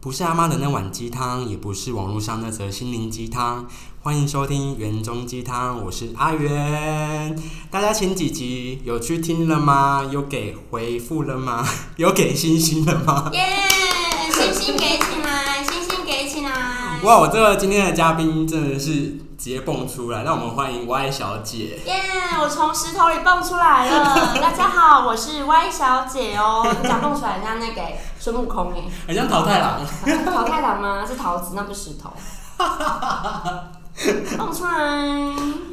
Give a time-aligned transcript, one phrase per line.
[0.00, 3.66] 不是阿妈的那碗鸡汤，也不是网络上那则心灵鸡汤。
[4.00, 7.36] 欢迎收听园中鸡汤，我是阿元。
[7.68, 10.08] 大家前几集有去听了吗？
[10.08, 11.66] 有给回复了吗？
[11.98, 13.28] 有给星星了吗？
[13.32, 13.40] 耶！
[14.30, 17.00] 星星给起来，星星给起来！
[17.02, 21.78] 哇，我这个今天的嘉宾真的是直接蹦出来，让我们欢迎 Y 小姐。
[21.86, 22.02] 耶！
[22.42, 24.34] 我从石头里蹦出来了。
[24.42, 26.66] 大家好，我是 Y 小姐哦。
[26.82, 27.82] 你讲蹦出来，像那个
[28.18, 29.80] 孙悟空哎，很像桃太郎。
[30.26, 31.06] 桃太郎吗？
[31.06, 32.12] 是桃子，那不是石头。
[34.36, 34.72] 蹦出来。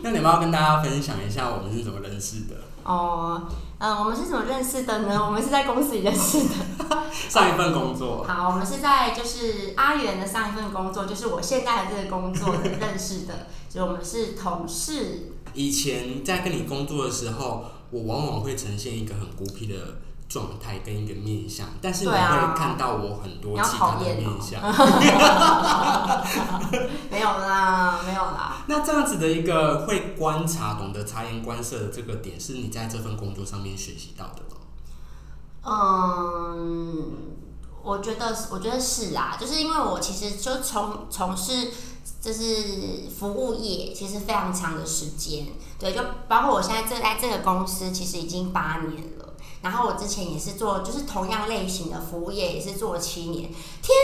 [0.04, 2.56] 那你们要跟大家分享一下我们是怎么认识的？
[2.84, 3.42] 哦，
[3.86, 5.22] 嗯，我们是怎么认识的呢？
[5.24, 6.56] 我们是在公司里认识的。
[7.30, 8.26] 上一份工作。
[8.28, 15.34] 好，我们是在就是阿元的上一份工作，就是我现在的这个工作认识的， 就我们是同事。
[15.54, 19.76] 以前在跟你工作的时候，我往往会呈现一个很孤僻的。
[20.28, 22.18] 状态跟一个面相，但是你会
[22.56, 24.60] 看到我很多其他的面相。
[27.12, 28.64] 没有啦，没有啦。
[28.68, 34.58] 那这样子的一个会观察、懂得察言观色的这个点，是你在这份工作上面学习到的吗？
[35.68, 37.12] 嗯，
[37.84, 41.72] 我觉得，我觉得是啊，就是因为我其实就从从事
[42.20, 45.48] 就是服务业，其实非常长的时间，
[45.80, 49.15] 对，就包括我现在这在这个公司，其实已经八年了。
[49.66, 53.50] 然后我之前也是做，就是同样类型的服务业，也是做了七年。
[53.50, 53.98] 天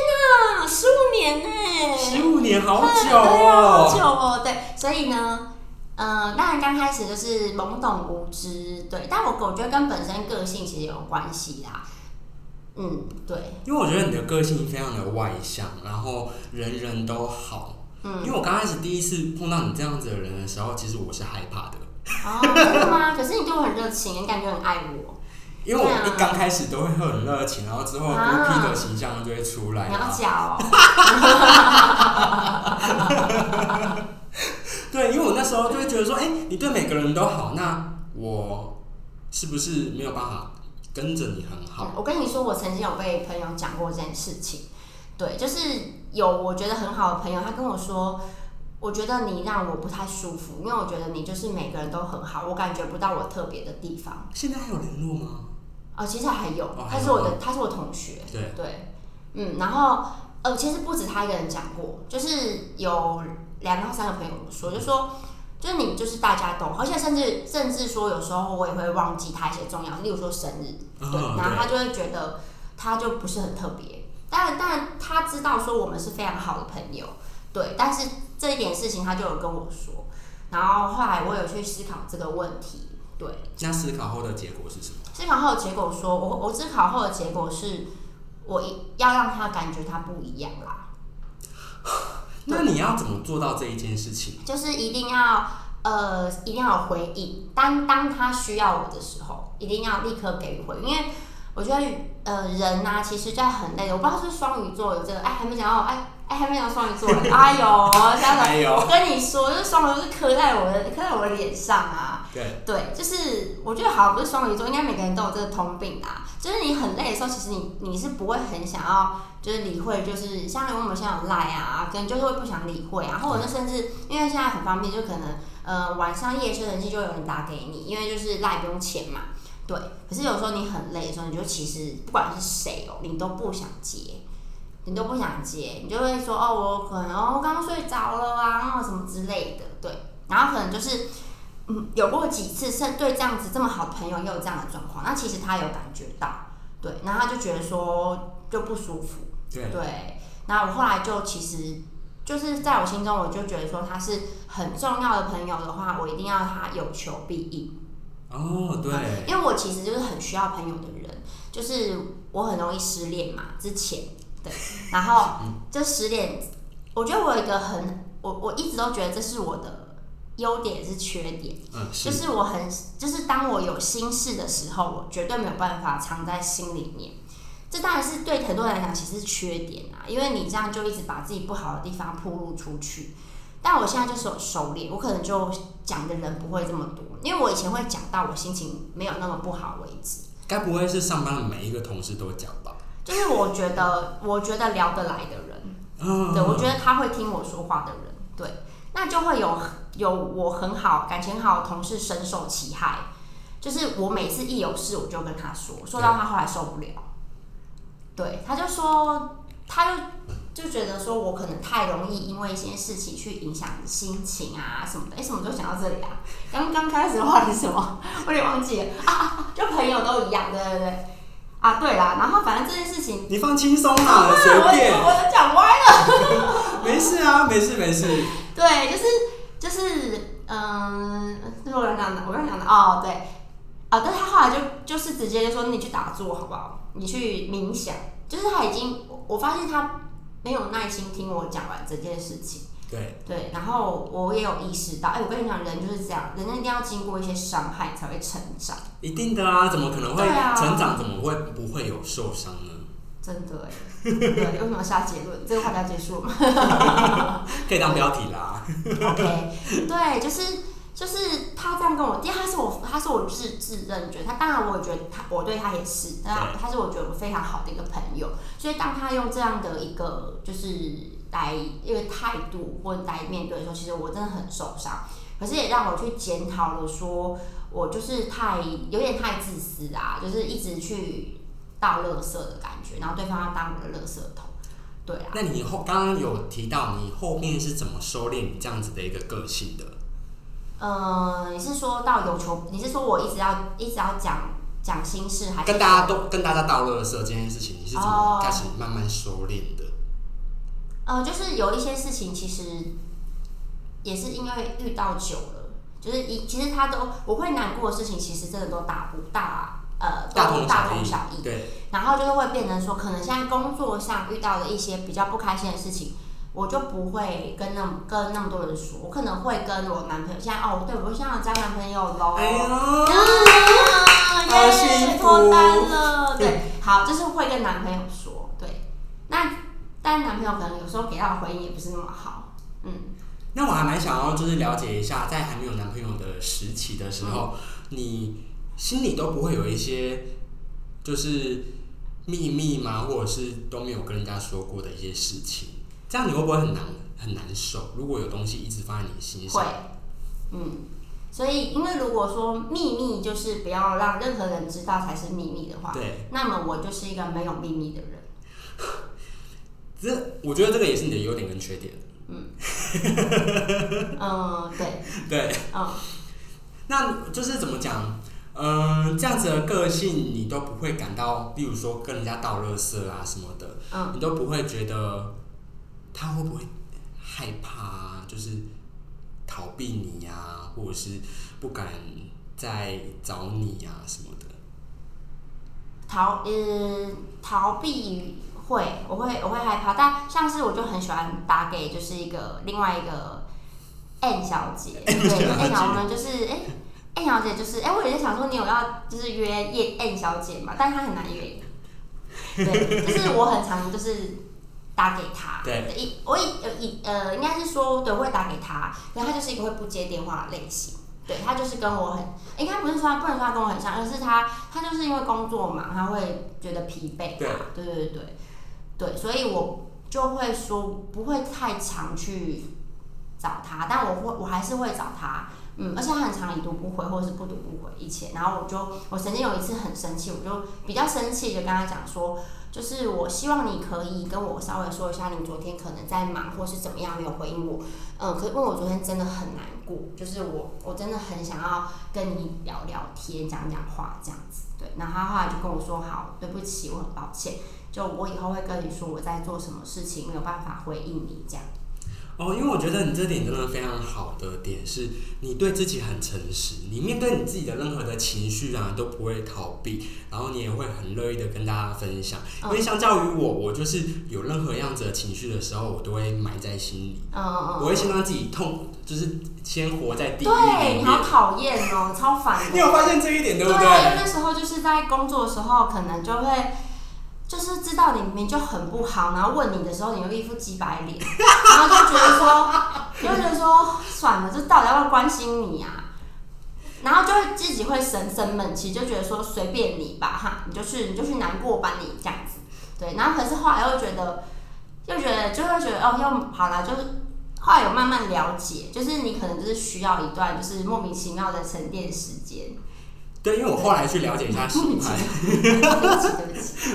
[0.57, 1.95] 哪，十五年呢！
[1.95, 4.41] 十五年好久哦，好久哦。
[4.43, 5.53] 对，所以呢，
[5.97, 9.05] 嗯，当然刚开始就是懵懂无知，对。
[9.07, 11.83] 但我我觉得跟本身个性其实有关系啦。
[12.77, 13.37] 嗯，对。
[13.63, 17.75] 因为我觉得你的个性非常的外向，然后人人都好。
[18.01, 18.23] 嗯。
[18.25, 21.77] 因为我刚开始第一次碰到你这样子的人的时候，其实我是害怕的。
[22.25, 23.15] 哦，真的吗？
[23.15, 25.21] 可是你对我很热情，你感觉很爱我。
[25.63, 29.87] 因为我一刚开始都会很热情，然后之后孤僻的形象就会出来。
[29.87, 30.57] 你要假哦。
[34.91, 38.83] 对，因为我那时候就会觉得说，哎，你对每个人都好，那我
[39.29, 40.51] 是不是没有办法
[40.93, 41.93] 跟着你很好？
[41.95, 44.65] 我跟你说，我曾经有被朋友讲过这件事情。
[45.17, 45.59] 对，就是
[46.11, 48.19] 有我觉得很好的朋友，他跟我说，
[48.79, 54.27] 我觉得你让我不太舒服，因为我觉得你就是每个人都很好，我感觉不到我特别的地方。
[54.33, 55.29] 现在还有联络吗？
[56.01, 58.53] 哦，其实还有，他是我的，他是我同学，对。
[58.55, 58.93] 对，
[59.33, 60.03] 嗯，然后
[60.41, 63.21] 呃，其实不止他一个人讲过，就是有
[63.59, 65.11] 两到三个朋友说，就说
[65.59, 72.39] 就是你就是大家都，而且甚至甚至说有时候我也会忘记他一些重要，例如说生日，对，然后他就会觉得
[72.75, 77.05] 他就不是很特别，但但他知道说我们是非常好的朋友，
[77.53, 78.09] 对，但是
[78.39, 80.05] 这一点事情他就有跟我说，
[80.49, 82.89] 然后后来我有去思考这个问题，
[83.21, 84.97] 对，那思考后的结果是什么？
[85.13, 87.85] 思考后的结果，说我我思考后的结果是，
[88.45, 88.59] 我
[88.97, 90.87] 要让他感觉他不一样啦。
[92.45, 94.43] 那你要怎么做到这一件事情？
[94.43, 95.45] 就是一定要
[95.83, 97.47] 呃，一定要有回应。
[97.53, 100.89] 当当他需要我的时候，一定要立刻给予回应。
[100.89, 101.05] 因为
[101.53, 101.85] 我觉得
[102.23, 103.93] 呃，人呐，其实在很累的。
[103.93, 106.07] 我不知道是双鱼座有这个，哎，还没讲到，哎。
[106.31, 108.47] 哎，还没有双鱼座，哎呦，家长，
[108.77, 112.25] 我跟你说，就是双鱼是刻在我的刻在我的脸上啊。
[112.33, 116.23] 对对，就是我觉得好像，不是双鱼座，应该每个人都有这个通病啊。
[116.39, 129.19] 就是你很累的时候，其实你你是不会很想要，就是理会，就是像我们现在有赖啊，可能就是会不想理会啊，或者是甚至因为现在很方便，就可能呃晚上夜深人静就有人打给你，因为就是赖不用钱嘛。
[129.67, 129.77] 对，
[130.09, 134.20] 可是有时候你很累的时候，你就其实不管是谁哦，你都不想接。
[134.85, 139.91] 你都不想接，你就会说哦，我可能哦，我刚刚睡着了啊，然后什么之类的，对，
[140.27, 141.07] 然后可能就是
[141.67, 146.29] 嗯，有过几次是对这样子这么好的朋友也有这样的状况，那其实他有感觉到，
[146.81, 149.19] 对，然后他就觉得说就不舒服，
[149.51, 151.81] 对，那我后来就其实
[152.25, 157.79] 就是在我心中，我就觉得说他是很重要的朋友的话，我一定要他有求必应，
[158.31, 158.91] 哦，对，
[159.27, 161.21] 因为我其实就是很需要朋友的人，
[161.51, 161.95] 就是
[162.31, 164.05] 我很容易失恋嘛，之前。
[164.43, 164.51] 对，
[164.91, 165.39] 然后
[165.69, 166.41] 就十点，
[166.93, 169.95] 我觉得我有一个很，我我一直都觉得这是我的
[170.37, 177.11] 优点是缺点，嗯，就是我很，就是当我有心事的时候，我绝对没有办法藏在心里面。
[177.69, 183.15] 这当然是对很多人来讲其实是缺点啊，因为你这样就一直把自己不好的地方铺露出去。
[183.61, 185.49] 但我现在就是有收敛，我可能就
[185.85, 190.21] 讲的人不会这么多，因为我以前会讲到我心情没有那么不好为止。
[190.47, 192.60] 该不会是上班的每一个同事都讲吧？
[193.03, 198.63] 就是我觉得，我觉得聊得来的人，对我觉得他会听我说话的人，对，
[198.93, 199.57] 那就会有
[199.95, 202.99] 有我很好感情好的同事深受其害。
[203.59, 206.87] 就是我每次一有事，我就跟他说，说到他后来受不了，
[208.15, 209.95] 对，他就说他
[210.53, 215.15] 就就觉得说我可能太容易因为一些事情去影响心情啊什么的。
[215.15, 216.09] 哎、什么都讲到这里啊？
[216.51, 217.99] 刚刚开始的话题是什么？
[218.25, 219.47] 我有点忘记了啊啊！
[219.53, 221.05] 就朋友都一样，对对对。
[221.61, 226.81] 啊，对啦，然后反正这件事情，你放轻松啊，啦，随便，我都讲歪了。
[226.83, 228.07] 没事啊，没事没事。
[228.55, 229.03] 对，就是
[229.59, 233.11] 就是，嗯，就是我刚讲的，我刚讲的，哦，对，
[233.89, 236.79] 啊，但他后来就就是直接就说你去打坐好不好？
[236.93, 237.93] 你去冥想，
[238.27, 240.01] 就是他已经，我我发现他
[240.41, 242.63] 没有耐心听我讲完这件事情。
[242.91, 250.27] 对，对，然后我也有意识到，哎、我跟你讲，人就是这样，人一定要经过一些伤害才会成长，一定的啊，怎么可能会
[250.57, 250.97] 成长？
[250.97, 252.73] 怎么会不会有受伤呢？
[253.21, 253.71] 真的哎。
[254.03, 255.39] 对，为什么要下结论？
[255.47, 256.33] 这个话题要结束吗？
[257.69, 258.61] 可以当标题啦。
[258.85, 259.57] OK，
[259.87, 268.27] 对，就是就是他这样跟我，第一他是我他是我自自认觉得他，当然我也觉得他我对他也是，但对他是我觉得我非常好的一个朋友，
[268.57, 270.67] 所以当他用这样的一个就是
[271.31, 275.03] 来一个态度或者来面对的时候，其实我真的很受伤，
[275.39, 277.39] 可是也让我去检讨了说。
[277.73, 281.39] 我就是太有点太自私啊，就是一直去
[281.79, 284.43] 倒垃圾的感觉，然后对方要当我的垃圾桶，
[285.05, 285.27] 对啊。
[285.33, 289.85] 那你后刚刚有提到你后面是怎么收敛你这样子的一个个性的？
[290.79, 292.67] 呃，你是说到有求？
[292.71, 294.49] 你是说我一直要一直要讲
[294.83, 299.85] 讲心事，还是跟大家都跟大家倒垃圾这件事情，你是怎哦么开始慢慢收敛的？
[301.05, 302.63] 呃，就是有一些事情其实
[304.03, 305.69] 也是因为遇到久了，
[305.99, 311.41] 就是一其实他都我会难过的事情，其实真的都大不大呃都大同大小异同小异。
[311.43, 316.13] 对，然后就是会变成说，可能现在工作上遇到的一些比较不开心的事情，
[316.53, 323.05] 我就不会跟那么跟那么多人说，我可能会跟我男朋友，现在哦，对我现在有交男朋友喽，哎呦，啊，
[324.49, 328.20] 好耶幸福脱单了，对，好，就是会跟男朋友说，
[330.01, 332.91] 但男朋友可能有时候给到的回应也不是那么好，嗯，
[333.53, 337.53] 那我还蛮想要就是了解一下，在还没有男朋友的时期的时候，
[337.89, 338.43] 你
[338.75, 340.25] 心里都不会有一些
[341.03, 341.65] 就是
[342.25, 343.01] 秘密吗？
[343.01, 345.69] 或者是都没有跟人家说过的一些事情？
[346.09, 346.83] 这样你会不会很难
[347.17, 347.91] 很难受？
[347.95, 349.69] 如果有东西一直放在你心上会，，
[350.51, 350.77] 嗯，
[351.31, 358.23] 所以因为如果说秘密就是不要让任何人知道才是秘密的话，对，那么我就是一个没有秘密的人。
[360.01, 360.09] 这
[360.43, 361.93] 我觉得这个也是你的优点跟缺点。
[362.27, 362.45] 嗯，
[364.77, 365.89] 对，对， 嗯，
[366.87, 368.19] 那就是怎么讲？
[368.53, 375.33] 嗯、这样子的个性你都不会感到，例如说跟人家倒垃圾啊什么的，嗯，你都不会觉得
[376.13, 376.61] 他会不会
[377.21, 378.25] 害怕啊？
[378.27, 378.51] 就是
[379.47, 381.21] 逃避你啊，或者是
[381.61, 381.87] 不敢
[382.57, 384.45] 再找你啊什么的。
[386.07, 388.35] 逃嗯逃避
[388.71, 393.43] 会，我会我会害怕，但像是我就很喜欢打给就是一个另外一个
[394.21, 396.59] N 小姐， 对 N 小姐 N 小我们就是哎。
[397.13, 400.73] N 小姐就是，哎、我也在想说，你有要就是约叶 N 小姐嘛？
[400.79, 401.61] 但是她很难约。
[402.55, 404.37] 对，就是 我很常就是
[404.95, 410.99] 打给她，对，一我一呃一呃，应该是说对，我会打给她，然后她就是一个会不接电话的类型。
[411.27, 418.37] 对她就是跟我很，应该不是说她不能说她跟我很像，而是她她就是因为工作嘛，她会觉得疲惫对对对对
[419.01, 422.65] 对，所以我就会说不会太常去
[423.39, 425.47] 找他，但我会我还是会找他。
[425.77, 428.77] 嗯，而且他很常已读不回，或是不读不回以前，然后我就
[429.09, 432.37] 我曾经有一次很生气，我就比较生气，就跟他讲说，
[432.71, 437.79] 就是我希望你可以跟我稍微说一下，你昨天可能在忙或是怎么样没有回应我。
[438.19, 444.65] 嗯，可是因为我昨天真的很难过，就是我我真的很想要跟你聊聊天、讲讲话这样子。
[444.77, 447.55] 对，然后他后来就跟我说好，对不起，我很抱歉，
[447.91, 451.63] 就我以后会跟你说我在做什么事情，没有办法回应你这样。
[452.37, 455.07] 哦，因为我觉得你这点真的非常好的点是，
[455.41, 462.39] 你对自己很诚实，你面对你自己的任何的情绪啊都不会逃避，然后你也会很乐意的跟大家分享。
[462.63, 467.43] 因为相较于我，我就是有任何样子的情绪的时候，我都会埋在心里，嗯。
[467.79, 471.21] 我会先让自己痛，就是先活在地狱对，里你好。
[471.21, 472.73] 讨厌哦，超烦。
[472.73, 474.15] 你有发现这一点对不对，对？
[474.15, 476.71] 那时候就是在工作的时候，可能就会。
[477.51, 482.73] 就是知道你明明就很不好，然后问你的时候，你又一副鸡白脸，然后就觉得说，
[483.21, 485.89] 就觉得说，算了，这到底要不要关心你啊？
[487.03, 492.59] 然后就会自己会神生闷气，就觉得说随便你吧，哈，你就去你就去难过吧，你这样子，
[492.97, 493.15] 对。
[493.15, 494.45] 然后可是后来又觉得，
[495.07, 497.21] 又觉得就会觉得哦，又好了，就是
[497.59, 502.77] 后来有慢慢了解，就是你可能就是需要一段就是莫名其妙的沉淀时间。
[503.43, 505.17] 对，因为我后来去了解一下星盘，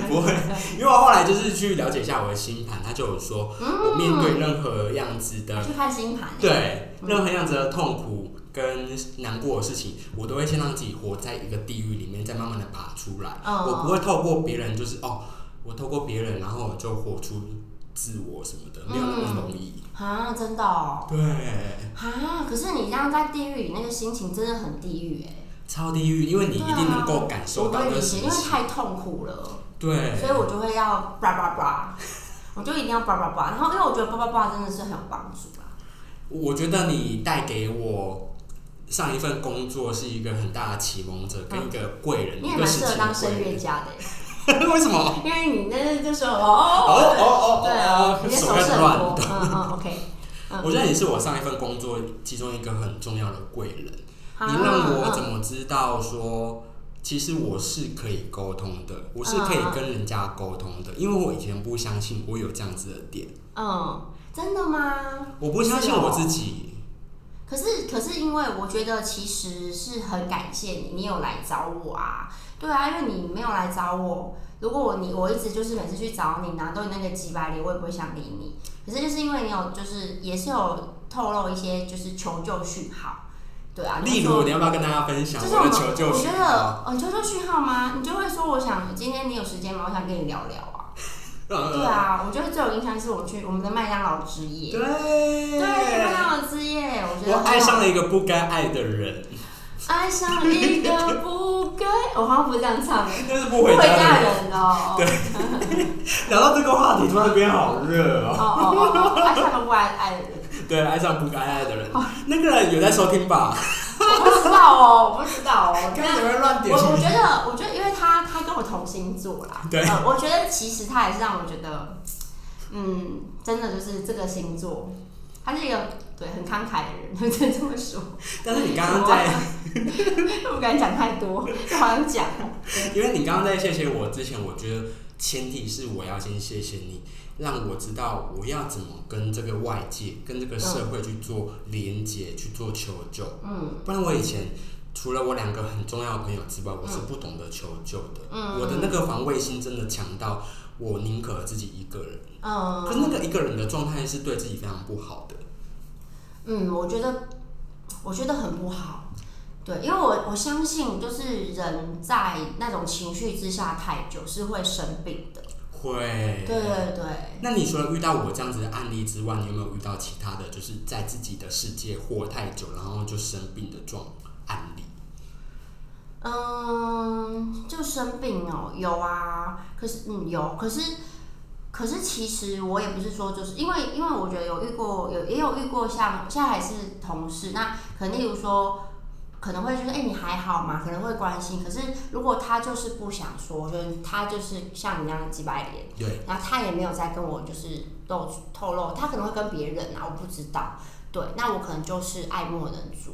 [0.09, 0.33] 不会，
[0.79, 8.89] 因为我后来就是去了解一下我的星盘，他就有说，我面对任何样子的去看星盘，对嗯任何样子的痛苦跟
[9.19, 13.39] 难过的事情，我都会先让自己活在一个地狱里面，再慢慢的爬出来。
[13.45, 15.23] 嗯我不会透过别人，就是哦，
[15.65, 17.43] 我透过别人，然后我就活出
[17.93, 19.83] 自我什么的，没有那么容易。
[19.95, 28.01] 啊，真的哦，对，啊，可是你这样在地狱里，那个心情真的很地狱哎，超地狱，因为你一定能够感受到因为。
[28.51, 29.59] 太痛苦了。
[29.79, 31.97] 对，所以我就会要叭叭叭，
[32.55, 33.51] 我就一定要叭叭叭。
[33.51, 35.67] 然后因为我觉得叭叭叭真的是很有帮助啦。
[36.29, 38.35] 我觉得你带给我
[38.89, 43.55] 上一份工作是一个很大的启蒙者，跟一个贵人，一你也蛮适合当声乐。
[43.57, 43.93] 家的
[44.55, 45.23] 耶， 为什么？
[45.25, 46.41] 因为你那就说哦
[46.87, 49.99] 哦，哦哦对啊，你的手手势很在乱多，嗯嗯，OK。
[50.51, 56.65] 嗯我觉得你是我上一份工作其中一个很重要的贵人，啊你让我怎嗯么知道说，
[57.03, 64.95] 其实我是可以沟通的，我是可以跟人家沟通的，因为我以前不相信我有这样子的点，嗯，真的吗？
[65.41, 66.75] 我不相信我自己。
[67.49, 72.29] 可是可是因为我觉得其实是很感谢你，你有来找我啊。
[72.59, 78.57] 对啊，因为你没有来找我，如果我你我一直就是每次去找你拿到你那个几百里，我也不会想理你。
[78.85, 83.26] 可是就是因为你有就是也是有透露一些就是求救讯号，
[83.77, 86.33] 对啊，例如，你要不要跟大家分享就是我的求救我讯号？
[86.33, 87.93] 觉得哦求救讯号吗？
[87.99, 89.85] 你就会说我想今天你有时间吗？
[89.89, 90.97] 我想跟你聊聊啊。
[91.49, 99.23] 嗯对啊，我觉得最有印象是我去我们的麦当劳之夜，对，对麦当劳之夜，我觉得我爱上了一个不该爱的人，
[99.87, 100.91] 爱上一个
[101.23, 104.53] 不该，我好像不是这样唱的， 那是不不回回家的人。
[104.53, 104.99] 哦。
[106.31, 108.43] 聊到这个话题，突然变好热哦哦。
[108.75, 110.36] 哦哦，爱上个不爱爱的人，
[110.69, 111.91] 对，爱上不该爱的人，
[112.27, 113.57] 那个人有在收听吧？
[113.99, 115.77] 我不知道哦，我不知道哦。
[115.97, 116.77] 刚才有人乱我点。
[116.77, 121.99] 我我觉得，我觉得，因为他他跟我同星座啦，对呃我觉得其实他也是让我觉得，
[122.73, 124.93] 嗯，真的就是这个星座，
[125.45, 128.03] 他是一个对很慷慨的人， 只能这么说。
[128.45, 129.27] 但是你刚刚在，
[130.53, 132.51] 不敢讲太多，就好像讲哦。
[132.95, 134.85] 因为你刚刚在谢谢我之前，我觉得
[135.19, 137.03] 前提是我要先谢谢你，
[137.39, 143.25] 让我知道我要怎么跟这个外界、跟这个社会去做连接、去做求救。
[143.45, 144.49] 嗯不然我以前
[144.95, 148.23] 除了我两个很重要的朋友之外，我是不懂得求救的。
[148.31, 150.43] 嗯我的那个防卫心真的强到
[150.79, 152.19] 我宁可自己一个人。
[152.41, 155.37] 嗯可那个一个人的状态是对自己非常不好的。
[156.47, 157.25] 嗯，我觉得
[158.03, 159.13] 我觉得很不好。
[159.65, 165.43] 对，因为我我相信，就是人在那种情绪之下太久是会生病的。
[165.93, 166.45] 会。
[166.47, 167.05] 对对对，
[167.41, 174.05] 那你除了遇到我这样子的案例之外，你有没有遇到其他的就是在自己的世界活太久，然后就生病的状
[174.47, 174.83] 案例？
[176.21, 180.97] 嗯，就生病哦，有啊，可是嗯有，可是
[181.71, 188.87] 可是其实我也不是说就是因为因为我觉得有遇过有也有遇过像现在还是同事，那可能例如说
[189.39, 190.81] 可能会就是哎、你还好吗？
[190.85, 200.77] 可能会关心，可是如果他就是不想说，就是他就是像你那样几百脸，对，然后他也没有在跟我就是透透露，他可能会跟别人啊，我不知道，
[201.13, 203.13] 对，那我可能就是爱莫能助。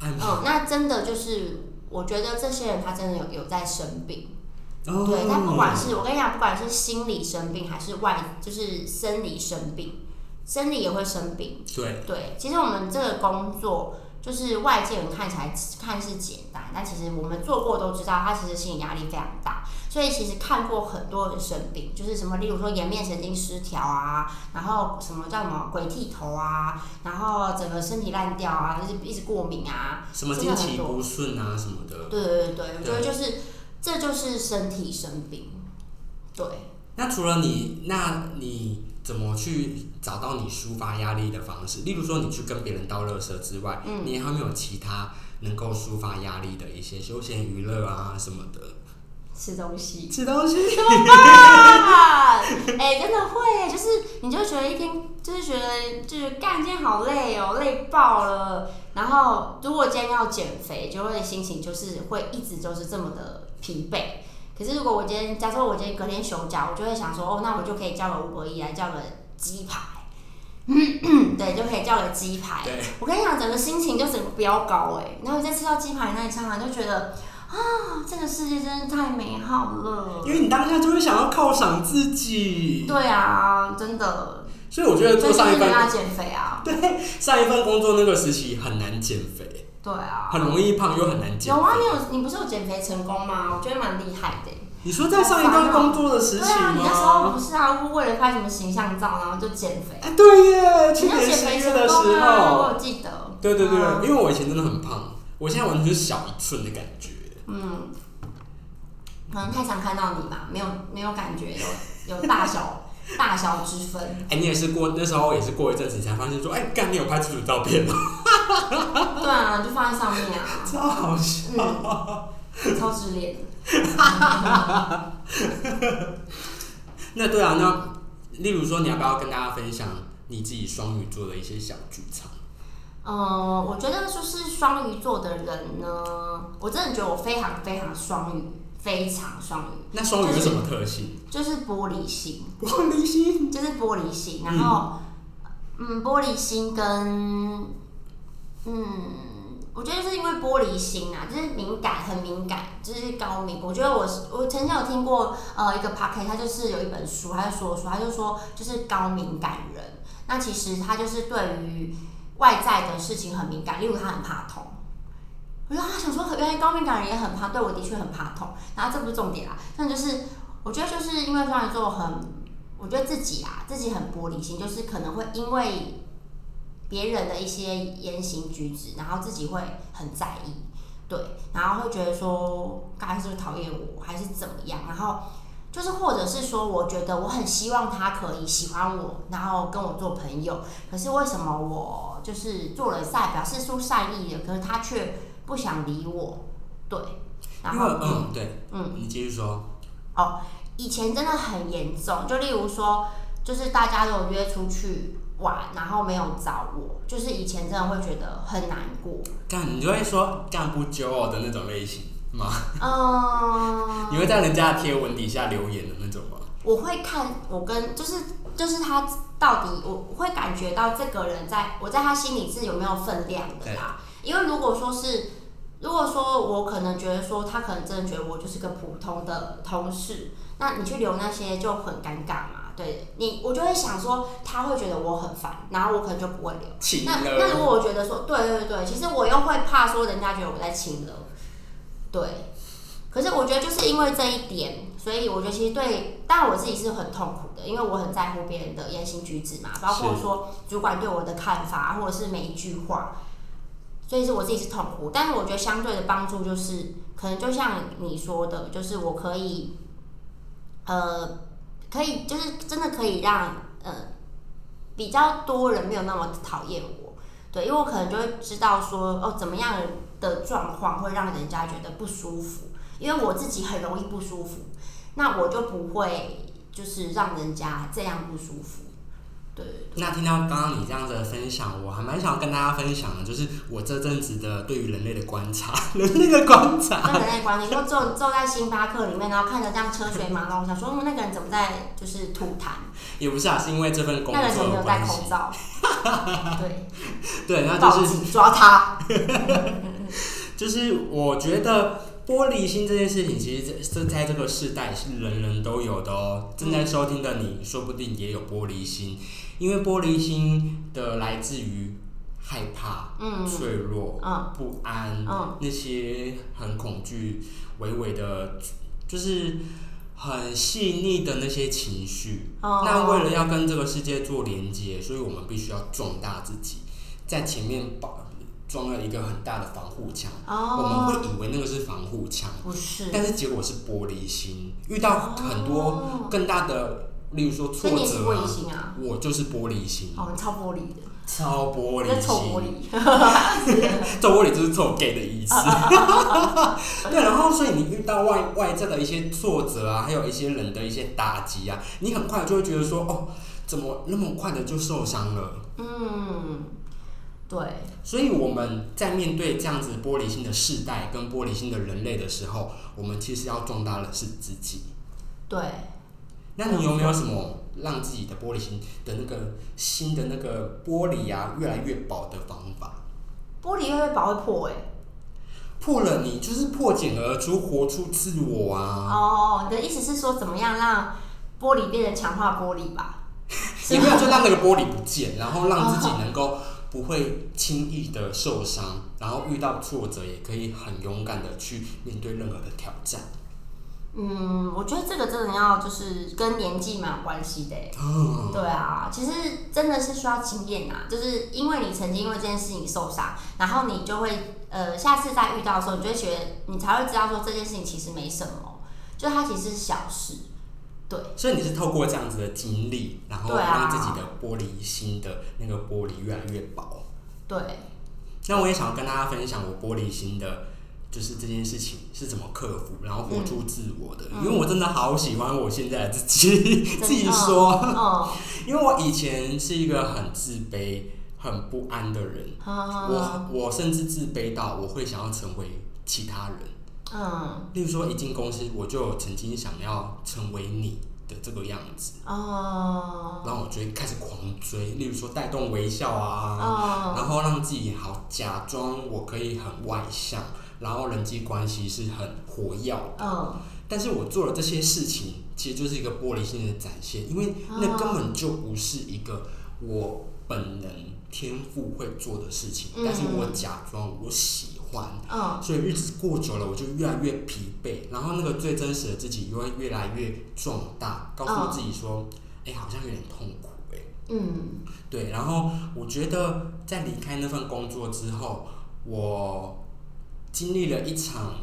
[0.00, 4.28] 嗯，那真的就是，我觉得这些人他真的有有在生病，
[4.86, 5.26] 哦对。
[5.28, 10.06] 但不管是我跟你讲，不管是心理生病还是外就是生理生病，
[10.44, 11.64] 生理也会生病。
[11.74, 13.96] 对，对，其实我们这个工作
[14.26, 19.62] 就是外界人看起来看似简单，但其实我们做过都知道，他其实心理压力非常大。
[19.88, 32.10] 所以其实看过很多人生病，就是什么，例如说颜面神经失调啊，然后什么叫什么鬼剃头啊，然后整个身体烂掉啊，就是一直过敏啊，什么经期不顺啊什么的。
[32.10, 33.40] 对对对对，我觉得就是
[33.80, 35.50] 这就是身体生病，
[36.34, 36.46] 对。
[36.96, 41.82] 那除了你，那你怎么去找到你抒发压力的方式？
[41.84, 48.60] 例如说，你去跟别人倒垃圾之外，嗯你还有没有其他能够抒发压力的一些休闲娱乐啊什么的？
[49.38, 50.56] 吃东西，吃东西。
[50.74, 52.42] 怎么办？
[52.78, 54.90] 哎、真的会，就是你就觉得一天，
[55.22, 58.68] 就是觉得就是干，今天好累哦，累爆了。
[58.94, 64.24] 然后如果今天要减肥，就会心情就是会一直就是这么的疲惫。
[64.58, 68.94] 可是如果我今天，假设我今天隔天休假，我就会想说，哦，那我就可以叫个五百亿来叫个
[69.36, 69.80] 鸡排。
[70.66, 72.64] 对，就可以叫个鸡排。
[72.64, 77.14] 对，我跟你讲，整个心情就整个飙高哎，然后你再吃到鸡排那一刹那，就觉得
[77.48, 80.22] 啊，这个世界真是太美好了。
[80.24, 86.62] 因为你当下就会想要犒赏自己，对啊，真的，所以我觉得所以就是做上一份要减肥啊。
[86.64, 86.74] 对
[87.20, 89.65] 上一份工作那个时期很难减肥。
[89.86, 93.54] 对啊，很容易胖又很难减有啊，肥你有你不是有减肥成功吗？
[93.56, 94.50] 我觉得蛮厉害的。
[94.82, 97.38] 你说在上一段工作的时期对啊，你那时候不？
[97.38, 99.96] 是啊，为了拍什么形象照，然后就减肥。
[100.02, 103.10] 哎，对耶，去年减肥成十月的功啊，时候我，有记得。
[103.40, 107.10] 对对对，嗯因为我以前真的很胖，我现在完全就是小一寸的感觉。
[107.46, 107.90] 嗯，
[109.32, 112.82] 可能太常看到你吧，没有没有感觉有有大小
[113.16, 114.02] 大小之分。
[114.30, 117.94] 哎，你也是过那时候也是过一阵子才发现说，哎，干你有拍这组照片哦，
[119.22, 121.52] 对啊，就放在上面啊，超好笑。
[122.64, 123.36] 嗯，超自恋。
[127.14, 127.94] 那对啊，那
[128.38, 129.88] 例如说，你要不要跟大家分享
[130.28, 132.30] 你自己双鱼座的一些小剧场？
[133.04, 135.86] 嗯，我觉得就是双鱼座的人呢，
[136.60, 141.20] 我真的觉得我非常非常双鱼，非常双鱼，那双鱼有什么特性？
[141.30, 143.50] 就是玻璃心，玻璃心。
[143.50, 144.98] 就是玻璃心，然后
[145.78, 147.68] 嗯玻璃心跟
[148.66, 148.84] 嗯，
[149.72, 153.60] 我觉得是因为玻璃心啊，就是敏感，很敏感，就是高敏。
[153.62, 159.84] 我觉得我是我曾经有听过呃一个 p o c a s t 他就是有一本书，他就说说，他就说就是高敏感人。
[160.26, 161.94] 那其实他就是对于
[162.38, 164.64] 外在的事情很敏感，例如他很怕痛。
[165.68, 168.48] 我就他想说，原来高敏感人也很怕，对我的确很怕痛。
[168.74, 170.24] 然后这不是重点啦，但就是
[170.64, 172.14] 我觉得就是因为双鱼座很，
[172.78, 176.05] 我觉得自己啊自己很玻璃心，就是可能会因为
[176.88, 179.60] 别人的一些言行举止，然后自己会
[179.92, 180.52] 很在意，
[181.08, 181.18] 对，
[181.52, 185.18] 然后会觉得说，该是不是讨厌我，还是怎么样，然后
[185.72, 196.38] 就是或者是说，我觉得我很希望他可以喜欢我，然后跟我做朋友，可是为什么我就是做了善，表示出善意的，可是他却不想理我，
[196.88, 196.98] 对，
[197.62, 198.92] 然后嗯，对，嗯。
[198.96, 199.64] 你继续说。
[200.14, 200.40] 哦
[200.78, 203.08] 以前真的很严重，就例如说，
[203.42, 209.12] 就是大家都有约出去玩，然后没有找我，就是以前真的会觉得很难过。
[209.48, 212.46] 干，你就会说干不揪我的那种类型吗？
[212.80, 216.38] 嗯， 你会在人家的贴文底下留言的那种吗？
[216.62, 218.16] 我会看我跟就是
[218.56, 219.06] 就是他
[219.38, 223.98] 到底，我会感觉到这个人在我在他心里是有没有分量的啦。
[224.22, 225.30] 因为如果说是，
[225.80, 232.65] 如果说我可能觉得说他可能真的觉得我就是个普通的同事，那你去留那些就很尴尬嘛。
[232.76, 236.68] 对你，我就会想说他会觉得我很烦，然后我可能就不会留。
[236.78, 241.12] 请那那如果我觉得说，对对对，其实我又会怕说人家觉得我在亲了，
[242.12, 242.28] 对。
[243.08, 253.16] 可是我觉得就是因为这一点，所以我觉得其实对，当然我自己是很痛苦的，因为我很在乎别人的言行举止嘛，包括说主管对我的看法，或者是每一句话，
[254.06, 255.10] 所以是我自己是痛苦。
[255.10, 259.78] 但是我觉得相对的帮助就是，可能就像你说的，就是我可以，
[260.84, 261.38] 呃，
[261.90, 263.92] 可以就是真的可以让呃
[264.96, 267.14] 比较多人没有那么讨厌我，
[267.52, 269.80] 对，因为我可能就会知道说哦怎么样
[270.20, 272.68] 的状况会让人家觉得不舒服，
[272.98, 274.62] 因为我自己很容易不舒服，
[275.14, 278.82] 那我就不会就是让人家这样不舒服，
[279.56, 279.96] 对对对。
[279.96, 287.00] 那听到刚刚你这样子的分享，我还蛮想要跟大家分享的，就是我这阵子的对于人类的观察， 人类的观察。
[287.10, 292.68] 跟人类关系，说坐坐在星巴克里面，然后看着这样车水马龙，想说嗯那个人怎么在就是吐痰，
[293.18, 295.00] 也不是啊，是因为这份工作那个人没有戴。
[295.00, 295.50] 口罩？
[296.60, 296.86] 对，
[297.46, 298.98] 对，那报就是抓他。
[300.56, 306.52] 就是我觉得玻璃心这件事情，其实这这在这个世代是人人都有的哦。
[306.56, 309.16] 正在收听的你，说不定也有玻璃心，
[309.58, 311.94] 因为玻璃心的来自于
[312.38, 317.40] 害怕、嗯脆弱、嗯不安，嗯那些很恐惧、
[317.78, 318.58] 微微的，
[319.06, 319.58] 就是
[320.16, 322.50] 很细腻的那些情绪。
[322.60, 326.78] 哦那为了要跟这个世界做连接，所以我们必须要壮大自己，
[327.24, 328.25] 在前面保
[328.76, 330.30] 装了一个很大的防护墙。
[330.46, 334.74] 我们哦，会以为那个是防护墙，不是，但是结果是玻璃心。
[334.88, 338.94] 遇到很多哦更大的，例如说挫折啊，心啊？
[339.00, 342.82] 我就是玻璃心，超玻璃的，超玻璃臭玻心。
[342.82, 342.92] 璃。
[344.20, 345.54] 臭玻璃就是臭 gay 的意思。
[347.10, 353.28] 对，然后所以你遇到外外在的一些挫折啊，还有一些人的一些打击啊，你很快就会觉得说，哦，
[353.66, 355.52] 怎么那么快的就受伤了？
[355.78, 356.64] 嗯，
[357.48, 357.58] 对，
[358.02, 364.82] 所以我们在面对这样子玻璃心的世代跟玻璃心的人类的时候，我们其实要壮大的是自己。
[365.48, 365.60] 对，
[366.56, 372.94] 那你有没有什么让自己的玻璃心的那个心的那个玻璃啊越来越薄的方法？
[373.62, 374.72] 玻璃越越薄会破哎、
[375.78, 379.08] 破了你就是破茧而出，活出自我啊！
[379.12, 381.14] 哦，你的意思是说怎么样让
[381.60, 383.20] 玻璃变成强化玻璃吧？
[383.88, 386.58] 也没有就让那个玻璃不见，然后让自己能够
[386.96, 393.20] 不会轻易的受伤，然后遇到挫折也可以很勇敢的去面对任何的挑战。
[394.14, 397.92] 嗯，我觉得这个真的要就是跟年纪蛮有关系的欸。
[398.00, 399.32] 嗯，对啊，其实
[399.70, 408.80] 真的是需要经验啊，就是因为你曾经因为这件事情受伤，然后你就会呃下次再遇到的时候，你就会觉得你才会知道说这件事情其实没什么，
[409.18, 410.36] 就它其实是小事。
[411.08, 417.04] 对，所以你是透过这样子的经历，然后让自己的玻璃心的那个玻璃越来越薄。
[417.46, 417.58] 对，
[418.48, 420.64] 那我也想要跟大家分享我玻璃心的，
[421.12, 424.24] 就是这件事情是怎么克服，然后活出自我的。
[424.32, 427.80] 嗯因为我真的好喜欢我现在的自己， 自己说。
[427.82, 428.28] 嗯，
[428.66, 431.02] 因为我以前是一个很自卑、
[431.38, 432.76] 很不安的人，嗯
[433.08, 436.58] 我我甚至自卑到我会想要成为其他人。
[437.14, 444.94] 嗯例如说，一进公司我就曾经想要成为你的这个样子，哦然后我就会开始狂追。
[444.94, 450.42] 例如说，带动微笑啊，哦然后让自己好假装我可以很外向，
[450.80, 453.16] 然后人际关系是很活跃的。
[453.20, 453.54] 嗯
[453.88, 459.46] 但是我做了这些事情，其实就是一个玻璃心的展现，因为那根本就不是一个
[459.80, 472.26] 我本人天赋会做的事情，嗯但是我假装我喜欢，嗯所以日子过久了，我就越来越疲惫，然后那个最真实的自己又会越来越壮大，告诉自己说，
[472.64, 473.98] 哎、好像有点痛苦、哎。
[474.28, 478.66] 嗯对，然后我觉得在离开那份工作之后，
[479.04, 479.84] 我
[480.50, 481.54] 经历了一场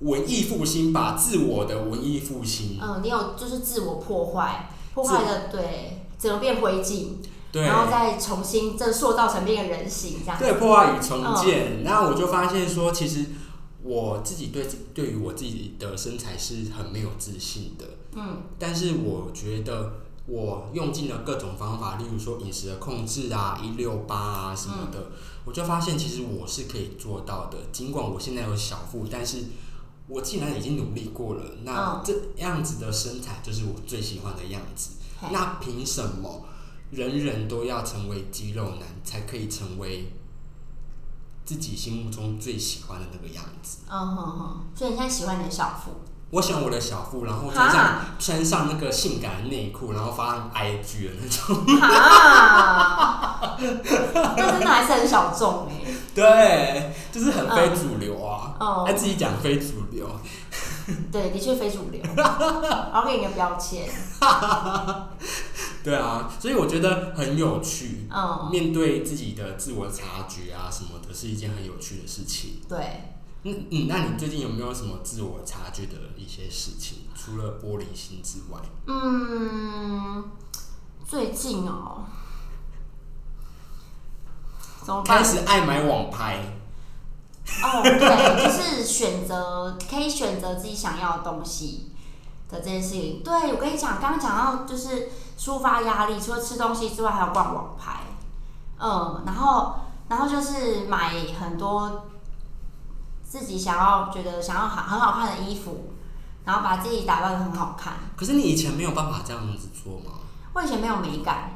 [0.00, 2.78] 文艺复兴吧，自我的文艺复兴。
[2.82, 7.30] 嗯，你有就是自我破坏，破坏的对，怎么变灰烬，对，
[7.62, 10.38] 然后再重新这塑造成变个人形这样。
[10.38, 11.82] 对破坏与重建。
[11.84, 13.26] 然后我就发现说，其实
[13.82, 17.84] 我自己对自对于我自己的身材是很没有自信的。
[18.16, 19.92] 嗯但是我觉得
[20.26, 25.08] 我用尽了各种方法，例如说饮食的控制啊、一六八啊什么的，
[25.44, 27.58] 我就发现其实我是可以做到的。
[27.72, 29.38] 尽管我现在有小腹，但是
[30.08, 34.92] 我既然已经努力过了，那嗯这样子的身材就是我最喜欢的样子。
[35.20, 36.44] 嘿那凭什么
[36.94, 40.12] 人人都要成为肌肉男，才可以成为
[41.44, 43.78] 自己心目中最喜欢的那个样子？
[43.90, 45.92] 嗯哼哼，所以你现在喜欢你的小腹？
[46.30, 51.64] 我喜欢我的小腹，然后穿上穿上那个性感的内裤，然后发上 IG 的那种。
[51.78, 55.84] 哈，那真的还是很小众哎。
[56.14, 58.54] 对，就是很非主流啊。
[58.58, 60.08] 哦爱自己讲非主流。
[61.12, 63.88] 对，的确非主流， 然后给你个标签。
[65.84, 68.08] 对啊，所以我觉得很有趣。
[68.10, 72.62] 嗯，面对自己的自我察觉啊什么的，是一件很有趣的事情。
[72.66, 77.00] 对，嗯嗯，那你最近有没有什么自我察觉的一些事情？
[77.14, 80.24] 除了玻璃心之外，嗯，
[81.06, 82.04] 最近哦，
[84.82, 85.24] 怎么办开？
[85.24, 86.56] 始爱买网拍。
[87.62, 91.92] 哦，对，就是选择可以选择自己想要的东西
[92.54, 93.22] 的这件事情。
[93.24, 98.00] 对我跟你讲，刚刚讲到就是抒发压力，除了吃东西之外，还有逛网拍，
[98.78, 99.74] 嗯，然后
[100.08, 102.06] 然后就是买很多
[103.22, 105.92] 自己想要觉得想要好很好看的衣服，
[106.44, 107.94] 然后把自己打扮的很好看。
[108.16, 110.18] 可是你以前没有办法这样子做吗？
[110.54, 111.50] 我以前没有美感，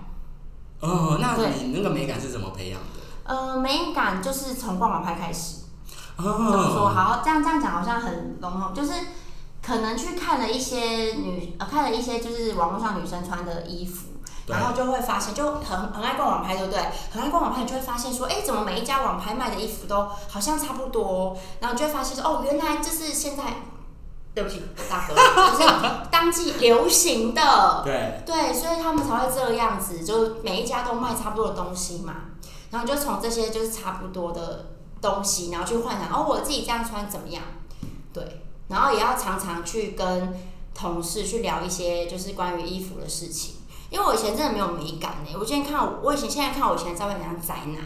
[0.81, 2.99] 哦，那你那个美感是怎么培养的？
[3.23, 5.59] 呃，美感就是从逛网拍开始。
[6.17, 6.89] 怎么说？
[6.89, 8.93] 哦，好，这样这样讲好像很笼统，就是
[9.69, 14.07] 可能去看了一些女呃，看了一些就是网络上女生穿的衣服，
[14.47, 16.81] 然后就会发现，就很很爱逛网拍，对不对？
[17.13, 21.37] 很爱逛网拍，你就会发现说，哎，怎么每一家网拍卖的衣服都好像差不多？
[21.61, 23.43] 然后你就会发现说，哦，原来这是现在，
[24.35, 25.71] 对不起，大哥，就是
[26.11, 32.15] 当季流行的，对，对，所以他们才会这样子，就每一家都卖差不多的东西嘛。
[32.71, 34.71] 然后就从这些就是差不多的
[35.03, 37.43] 东西，然后去幻想哦，我自己这样穿怎么样？
[38.15, 40.35] 对，然后也要常常去跟
[40.75, 43.57] 同事去聊一些就是关于衣服的事情。
[43.91, 47.83] 因为我以前真的没有美感呢，我之前看我，我以前现在看我以前的照片，很像宅男，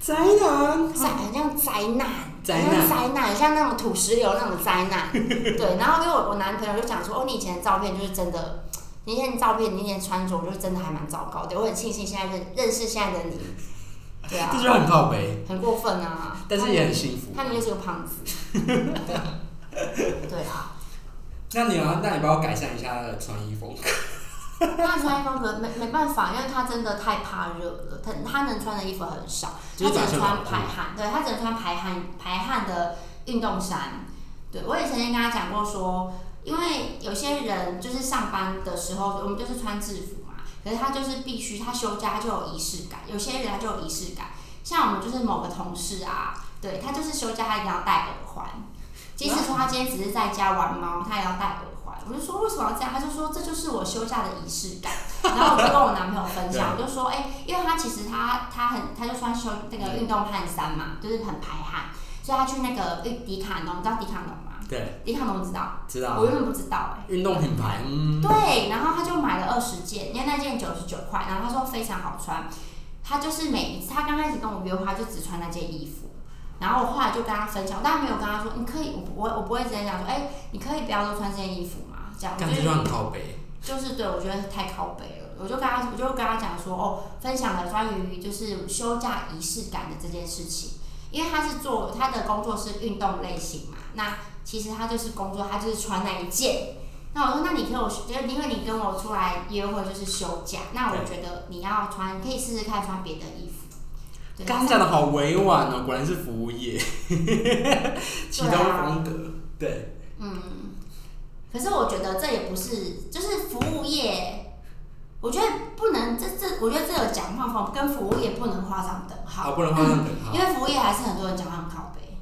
[0.00, 2.08] 宅男，宅很像宅男，
[2.44, 5.10] 宅很像男宅男，很像那种土石流那种宅男。
[5.12, 8.62] 对，然后因为我我男朋友就讲说，哦，你以前的照片就是真的，
[9.06, 11.58] 你以前的照片，你以前的穿着就是真的还蛮糟糕的。
[11.58, 13.36] 我很庆幸现在认认识现在的你，
[14.28, 14.72] 对啊这，就
[15.48, 17.32] 很过分啊，但是也很幸福。
[17.34, 18.22] 他明明就是个胖子。
[18.54, 19.39] 对啊，
[21.52, 23.82] 那你要，那你帮我改善一下他的穿衣风格。
[24.76, 34.06] 他的穿衣风格没没办法，因为他真的太怕热了，他他能穿的衣服很少，他只能穿排汗，对他只能穿排汗排汗的运动衫。
[34.52, 36.12] 对我也曾经跟他讲过说，
[36.44, 44.26] 因为有些人就是上班的时候，我们就是穿制服嘛，可是他就是必须他休假就有仪式感，有些人他就有仪式感，
[44.62, 48.46] 像我们就是某个同事啊，对他就是休假他一定要戴耳环，
[49.20, 51.94] 即使说他今天只是在家玩猫，他也要戴耳环。
[52.08, 52.90] 我就说为什么要这样？
[52.90, 54.90] 他就说这就是我休假的仪式感。
[55.22, 61.90] 然后我就跟我男朋友分享，我就说哎、因为他其实他他很他就穿休那个运动汗衫嘛，就是很排汗，
[62.22, 64.56] 所以他去那个迪卡侬，你知道迪卡侬吗？
[64.66, 65.80] 对，迪卡侬知道？
[65.86, 72.48] 知道我原本不知道哎、运动品牌，嗯，对，然后他就买了二十件，因为那件九十九块，然后他说非常好穿。
[73.04, 76.09] 他就是每一次，他刚开始跟我约会，他就只穿那件衣服。
[76.60, 82.12] 然后我后来就跟他分享，我当然没有跟他说，你可以，我不会，我不会直接讲说，哎、你可以不要都穿这件衣服嘛？
[82.16, 83.38] 这样，感觉就很靠北。
[83.62, 85.30] 就是对我觉得太靠北了。
[85.38, 90.72] 我就跟他，我就跟他讲说，哦，分享了关于就是休假仪式感的这件事情，
[91.10, 96.76] 因为他是做他的工作是运动类型嘛，那其实他就是工作，他就是穿那一件。
[97.12, 103.49] 那我说，那你跟我，就是因为你跟我出来约会就是休假，那我觉得你要穿，可以试试看穿别的衣服。
[104.40, 106.78] 对刚刚讲的好委婉哦，果然是服务业，
[108.30, 109.10] 启动风格，
[109.58, 110.32] 对，嗯，
[111.52, 114.56] 可是我觉得这也不是，就是服务业，
[115.20, 120.32] 我觉得不能，这这，我觉得这个讲话风跟服务业不能画上等号，好，不能画上等号。
[120.34, 120.40] 因。
[120.40, 122.16] 为服务业还是很多人讲话很靠背。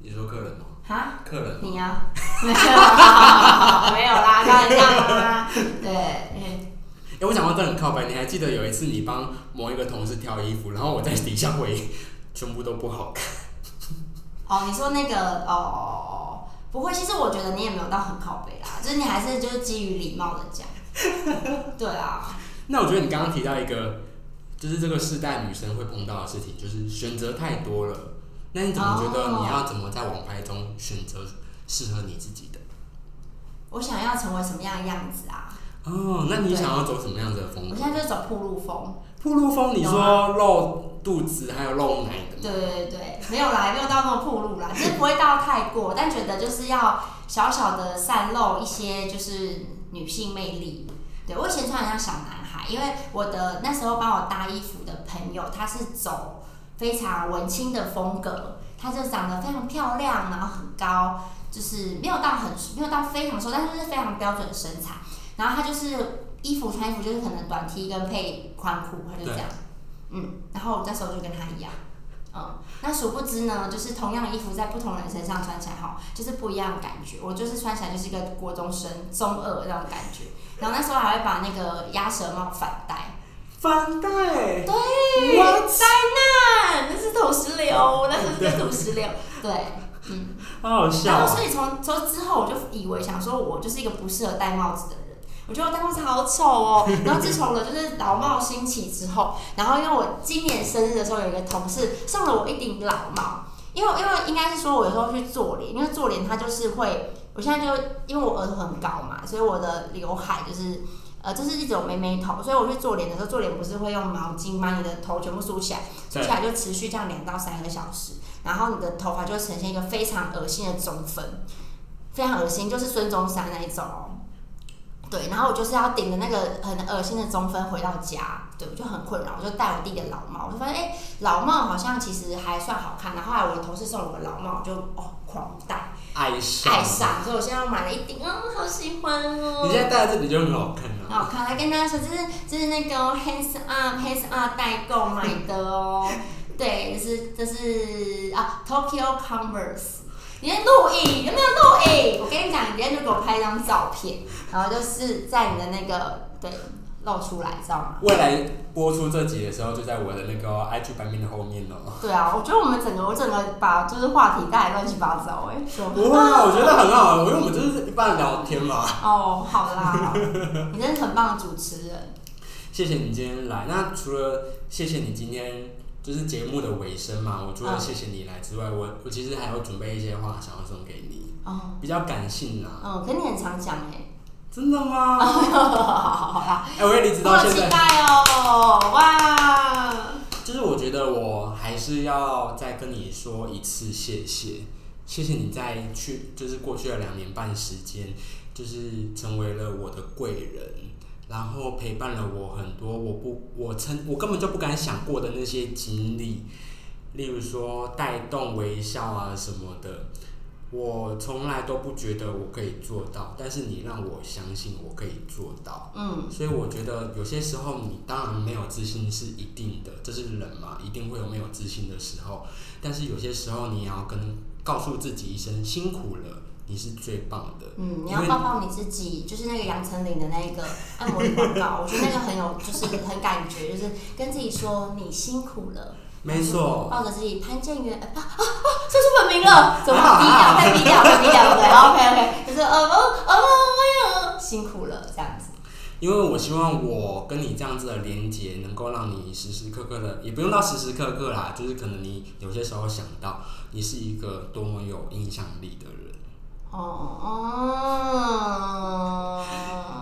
[0.00, 2.00] 你说客人哦，哈，客人，你呀、
[2.42, 4.76] 没有啦，没有啦，开玩笑
[5.16, 5.50] 啦，
[5.82, 6.37] 对，
[7.20, 11.90] 嗯哎、我讲到这很靠北，你还记得有一次你帮某一个同事挑衣服，然后我在底下回，
[12.32, 13.24] 全部都不好看。
[14.46, 20.66] 哦，你说那个哦不会，其实我觉得你也没有到很靠背啦，就是你还是就是基于礼貌的讲，
[21.76, 22.36] 对啊，
[22.68, 24.00] 那我觉得你刚刚提到一个，
[24.56, 27.98] 就是这个世代女生会碰到的事情，就是选择太多了。
[28.52, 31.26] 那你怎么觉得哦你要怎么在网拍中选择
[31.66, 32.58] 适合你自己的？
[33.70, 35.52] 我想要成为什么样的样子啊？
[35.84, 37.70] 哦，那你想要走什么样子的风格？
[37.70, 38.94] 我现在就是走铺路风。
[39.22, 42.42] 铺路风，你说露肚子还有露奶的吗？
[42.42, 50.86] 对对对，没有啦，没有到那么铺路啦，就是不会到太过， 但觉得就是要小小的散露一些就是女性魅力。
[51.26, 56.44] 对我以前穿很像小男孩，因为我的那时候帮我搭衣服的朋友，他是走
[56.76, 64.94] 非常文青的风格，他就长得非常漂亮，然后很高，就是没有到很没有到非常瘦，但是是非常标准的身材。
[65.38, 65.86] 然后他就是
[66.42, 69.48] 衣服穿衣服就是可能短 T 跟配宽裤，他就这样。
[70.10, 71.70] 嗯，然后我那时候就跟他一样。
[72.34, 77.18] 嗯，那殊不知呢，就是同样的衣服在不同人身上穿起来哈，就是不一样的感觉。
[77.22, 80.24] 我就是穿起来就是一个国中生中二那种感觉，
[80.58, 83.14] 然后那时候还会把那个鸭舌帽反戴，
[83.58, 84.08] 反戴。
[84.08, 85.68] 对 What？
[85.68, 89.08] 灾难，那是土石流，那是土石流，
[89.40, 89.50] 对，
[90.10, 90.36] 嗯。
[90.60, 95.07] 好好笑然后哦、所以从从之后，我就以为想说我就是一个不适合戴帽子的人。
[95.48, 96.88] 我觉得我戴帽子好丑哦。
[97.04, 110.82] 然后自从了就是老帽兴起之后，然后因为我今年生日的时候有一个同事送了我一顶老帽，因为因为应该是说我有时候去做脸，因为做脸它就是会，我现在就因为我额头很高嘛，所以我的刘海就是。
[111.20, 118.12] 呃，这是一种妹妹头，所以我去做脸的时候，做脸不是会用毛巾把你的头全部梳起来，梳起来就持续这样两到三个小时，
[118.44, 121.42] 然后你的头发就会呈现一个非常恶心的中分，
[122.12, 124.10] 非常恶心，就是孙中山那一种哦。
[125.10, 133.14] 对，然后我就是要顶着那个很恶心的中分回到家，对我就很困扰，我就戴我弟的老帽，我就发现哎、老帽好像其实还算好看。
[133.14, 136.82] 然后后来我的同事送我个老帽，我就哦狂戴，爱上，爱。
[136.84, 139.62] 上，所以我现在又买了一顶，嗯，好喜欢哦。
[139.64, 141.08] 你现在戴在这里就很好看啊。
[141.08, 146.06] 很好看，来跟大家说，这是这是那个 Hands Up Hands Up 代购买的哦。
[146.58, 150.07] 对，这是这是啊 Tokyo Converse。
[150.40, 152.20] 你在录影有没有录影？
[152.22, 154.20] 我跟你讲，你今天就给我拍一张照片，
[154.52, 156.50] 然后就是在你的那个对
[157.04, 157.96] 露出来，知道吗？
[158.02, 161.92] 未来播出这集的时候，就在我的那个 IG 版面的后面哦。
[162.00, 168.84] 对啊，我觉得我们整个我整个把就是话题带得乱七八糟哎，说不会啊，我觉得很好，因为我们就是一般聊天嘛。
[169.02, 172.14] 哦，好啦，好啦你真是很棒的主持人。
[172.70, 173.64] 谢谢你今天来。
[173.66, 175.70] 那除了谢谢你今天
[176.08, 182.80] 就是节目的尾声嘛，我除了嗯谢谢你来之外，我我其实还有准备一些话想要送给你，哦，比较感性啊。
[182.82, 184.06] 嗯，可你很常讲哎。
[184.50, 185.18] 真的吗？
[185.18, 188.90] 好好好啦，哎、我也离职我好期到现在，待哦！
[188.94, 189.94] 哇，
[190.42, 194.62] 就是我觉得我还是要再跟你说一次谢谢，
[195.04, 198.14] 谢谢你在去就是过去的两年半时间，
[198.54, 200.72] 就是成为了我的贵人，
[201.28, 206.42] 然后陪伴了我很多我不我曾我根本就不敢想过的那些经历，
[207.12, 210.06] 例如说带动微笑啊什么的。
[210.70, 215.90] 我从来都不觉得我可以做到，但是你让我相信我可以做到。
[215.96, 222.46] 嗯，所以我觉得有些时候你当然没有自信是一定的，这是人嘛，一定会有没有自信的时候。
[222.82, 224.18] 但是有些时候你也要跟
[224.62, 227.66] 告诉自己一声辛苦了，你是最棒的。
[227.76, 230.62] 嗯，你要抱抱你自己，就是那个杨丞琳的那个
[230.98, 235.96] 按摩的广告，我觉得那个很有，就是很感觉，就是跟自己说你辛苦了。
[236.22, 240.54] 没错，抱着自己潘建元，啊啊啊，说出 本名了，怎么低调？
[240.58, 243.34] 太低调，太低调，对，OK OK，就是呃呃呃
[244.32, 245.46] 呃，辛苦了，这样子。
[246.00, 253.40] 因为我希望我跟你这样子的连接，能够让你时时刻刻的，也不用到时时刻刻啦，就是可能你有些时候想到，
[253.72, 255.97] 你是一个多么有影响力的人。
[256.70, 259.42] 哦哦，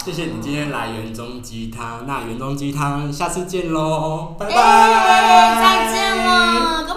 [0.05, 6.95] 谢谢你今天来园中鸡汤，那园中鸡汤下次见喽，拜拜，哎再见了，各